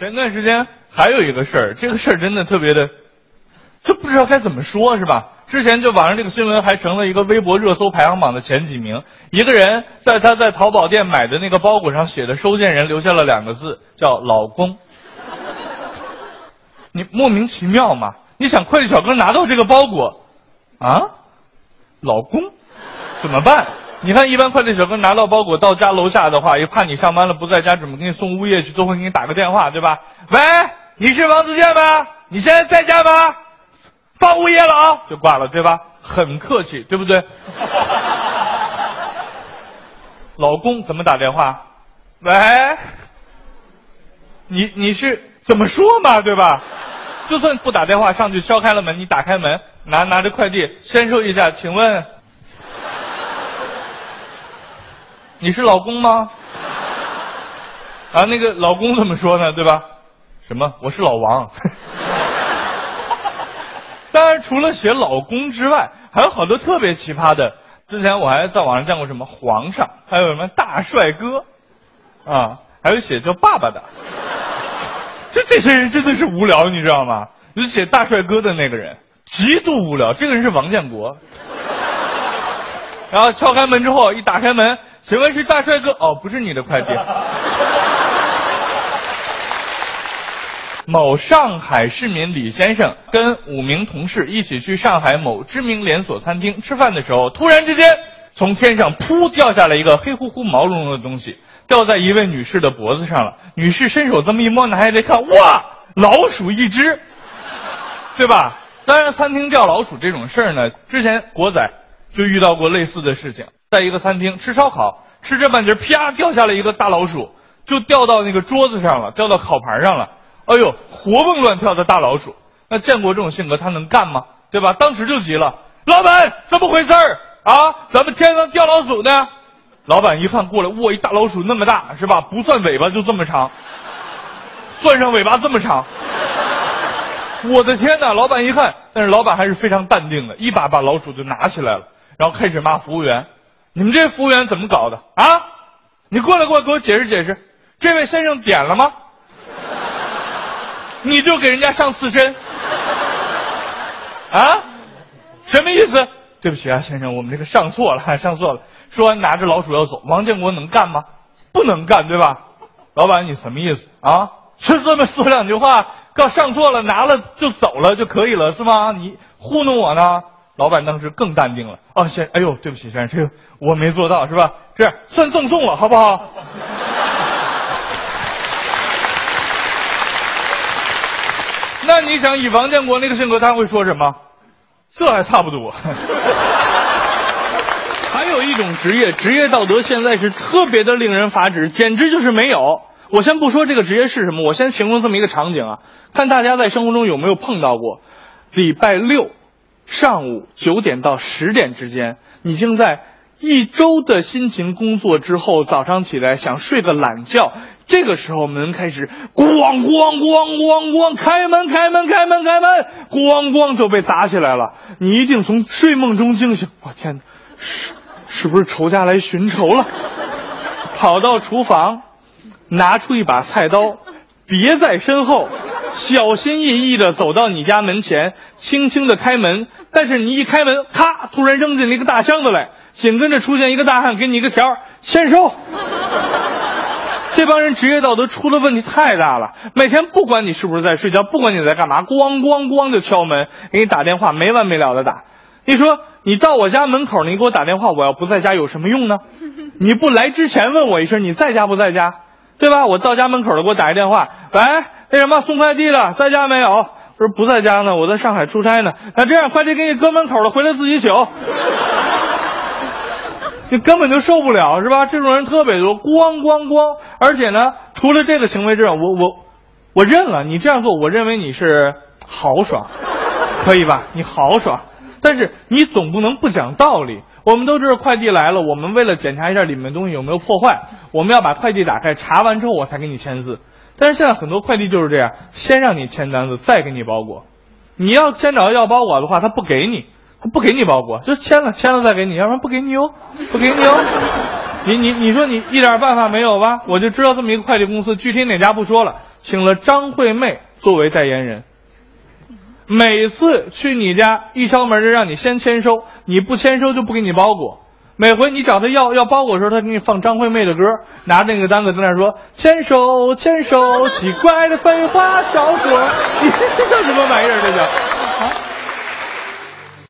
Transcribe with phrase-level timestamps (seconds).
[0.00, 2.88] 前段时间还有一个事儿，这个事儿真的特别的，
[3.84, 5.28] 就不知道该怎么说，是吧？
[5.46, 9.02] 之前就网上这个新闻还成了一个微博热搜排行榜的前几名。
[9.30, 14.78] 一个人在他在淘宝店买的那个包裹上写的收件人留下了两个字，叫“老公”。
[16.92, 18.14] 你莫名其妙嘛？
[18.38, 20.22] 你想快递小哥拿到这个包裹，
[20.78, 20.96] 啊，
[22.00, 22.40] 老公，
[23.20, 23.66] 怎么办？
[24.02, 29.98] 你看，一般快递小哥拿到包裹到家楼下的话，也怕你上班了不在家，准备给你送物业去，都会给你打个电话，对吧？
[30.30, 30.40] 喂，
[30.96, 32.06] 你是王自健吗？
[32.28, 33.34] 你现在在家吗？
[34.18, 35.80] 放物业了啊，就挂了，对吧？
[36.02, 37.22] 很客气，对不对？
[40.36, 41.62] 老公怎么打电话？
[42.20, 42.32] 喂，
[44.48, 46.62] 你你是怎么说嘛，对吧？
[47.28, 52.04] 就算不打电话，上去敲开了门，你打开门，拿拿着快递，先收一下，请问
[55.42, 56.28] 你是老公吗？
[58.12, 59.54] 啊，那个老公怎么说呢？
[59.54, 59.82] 对吧？
[60.46, 60.74] 什么？
[60.82, 61.50] 我是老王。
[64.12, 67.54] 当然，除了写老公之外，还有好多特别奇葩的。
[67.88, 71.44] 之前我还在网上见过什么皇上，还有什么大帅哥，
[72.30, 73.82] 啊，还有写叫爸爸的。
[75.32, 77.28] 这这些人真的是无聊，你知道吗？
[77.56, 80.12] 就写大帅哥的那个人，极度无聊。
[80.12, 81.16] 这个人是王建国。
[83.10, 85.90] 然后敲开门之后，一打开门，请问是大帅哥？
[85.92, 86.86] 哦，不是你的快递。
[90.86, 97.96] 某上海市民李先生跟五名同事一起去上海某知名连锁餐厅吃饭的时候，突然之间
[98.34, 103.36] 从天上噗掉下来一个黑乎乎、毛茸茸的东西，掉在一位女士的脖子上了。
[103.54, 107.00] 女士伸手这么一摸，拿下来看，哇，老鼠一只，
[108.16, 108.58] 对吧？
[108.84, 111.70] 当然，餐厅掉老鼠这种事儿呢，之前国仔
[112.16, 117.32] 就遇到过类似的事情，在一个餐厅吃烧烤，吃着半截，啪掉下来一个大老鼠，
[117.64, 120.08] 就掉到那个桌子上了，掉到烤盘上了。
[120.46, 122.34] 哎呦，活蹦乱跳的大老鼠，
[122.68, 124.24] 那建国这种性格他能干吗？
[124.50, 124.72] 对吧？
[124.72, 125.54] 当时就急了，
[125.86, 127.86] 老板怎么回事儿啊？
[127.90, 129.28] 咱们天上掉老鼠呢？
[129.86, 132.20] 老板一看过来，哇，一大老鼠那么大是吧？
[132.22, 133.48] 不算尾巴就这么长，
[134.80, 135.84] 算上尾巴这么长，
[137.44, 138.12] 我的天哪！
[138.14, 141.86] 老板一看，但是老板还是非常淡定的，一把把老鼠就拿起来了，
[142.18, 143.26] 然后开始骂服务员
[143.72, 145.42] ：“你们这服务员怎么搞的啊？
[146.08, 147.38] 你过来过来给我解释解释，
[147.78, 148.92] 这位先生点了吗？”
[151.02, 152.34] 你就给人家上刺身，
[154.32, 154.58] 啊？
[155.46, 156.08] 什么意思？
[156.40, 158.62] 对不起啊，先生，我们这个上错了， 上错了。
[158.90, 160.02] 说完，拿着老鼠要走。
[160.06, 161.04] 王建国能干吗？
[161.52, 162.38] 不能干，对吧？
[162.94, 164.30] 老板，你什么意思啊？
[164.58, 168.92] 就这么说两句话，告上错了，拿了就走了就可以了，是吗？
[168.92, 170.22] 你糊弄我呢？
[170.56, 171.78] 老板当时更淡定了。
[171.94, 174.52] 啊，先，哎呦，对不起，先生，这个我没做到，是吧？
[174.74, 176.30] 这样算赠送了，好不好？
[181.86, 184.14] 那你想以王建国那个性格，他会说什么？
[184.94, 185.72] 这还差不多。
[188.12, 192.82] 还有一种职业，职业道德现在是特别的令人发指，简直就是没有。
[193.10, 195.78] 我先不说这个职业是什么，我先形容这么一个场景啊，
[196.12, 198.00] 看大家在生活中有没有碰到过。
[198.52, 199.30] 礼拜六
[199.90, 203.00] 上午九点到十点之间，你正在。
[203.42, 207.54] 一周的辛勤工作之后，早上起来想睡个懒觉，
[207.86, 212.70] 这个时候门开始咣咣咣咣咣，开门开门开门开门，
[213.08, 214.74] 咣咣就被砸起来了。
[214.98, 217.22] 你一定从睡梦中惊醒，我天哪，
[217.56, 217.94] 是
[218.28, 219.86] 是不是仇家来寻仇了？
[220.98, 222.02] 跑到厨房，
[222.68, 223.96] 拿出一把菜刀，
[224.44, 225.48] 别在身后，
[225.92, 229.66] 小心翼翼的走到你家门前，轻轻的开门。
[229.92, 232.70] 但是你一开门，咔，突然扔进了一个大箱子来。
[232.92, 234.64] 紧跟着出现一个大汉，给你一个条
[235.00, 235.52] 签收。
[237.34, 239.52] 这帮人职业道德出了问题太大了。
[239.74, 245.24] 每天不管你是不是在睡觉，不管你在干嘛，咣咣咣就敲门，给你打电话，没完没了的打。
[245.64, 249.18] 你说你到我家门口，你给我打电话，我要不在家有什么用呢？
[249.78, 252.14] 你不来之前问我一声，你在家不在家，
[252.60, 252.86] 对吧？
[252.86, 254.60] 我到家门口了，给我打一电话，喂，
[255.10, 256.68] 那什么送快递的在家没有？
[256.70, 258.92] 我说不在家呢，我在上海出差呢。
[259.16, 261.08] 那这样，快递给你搁门口了，回来自己取。
[263.70, 265.06] 你根本就受不了，是吧？
[265.06, 266.98] 这种人特别多，咣咣咣！
[267.20, 269.44] 而且呢，除了这个行为之外，我我
[269.94, 271.94] 我认了，你这样做，我认为你是
[272.26, 272.88] 豪爽，
[273.64, 274.02] 可以吧？
[274.12, 274.80] 你豪爽，
[275.22, 277.22] 但是你总不能不讲道理。
[277.44, 283.60] 我们都知道快递来了，我们为了检查一下里面东西有没有破坏，我们要把快递打开，查完之后我才给你签字。
[283.98, 287.44] 但是现在很多快递就是这样，先让你签单子，再给你包裹。
[287.96, 290.06] 你要先找要包裹的话，他不给你。
[290.42, 293.12] 他不给你包裹，就签了，签了再给你，要不然不给你哦，
[293.52, 293.94] 不给你哦。
[294.88, 296.80] 你你你说你一点办法没有吧？
[296.88, 301.64] 我就知道这么一个快递公司，具体哪家不说了，请了张惠妹作为代言人。
[302.92, 307.78] 每次去你家一敲门就让你先签收，你不签收就不给你包裹。
[308.16, 310.80] 每回你找他要要包裹的时候，他给你放张惠妹的歌，
[311.24, 316.00] 拿着那个单子在那说签收签收，奇怪的废话少说，
[316.42, 317.60] 你这叫什么玩意儿？
[317.62, 318.09] 这叫？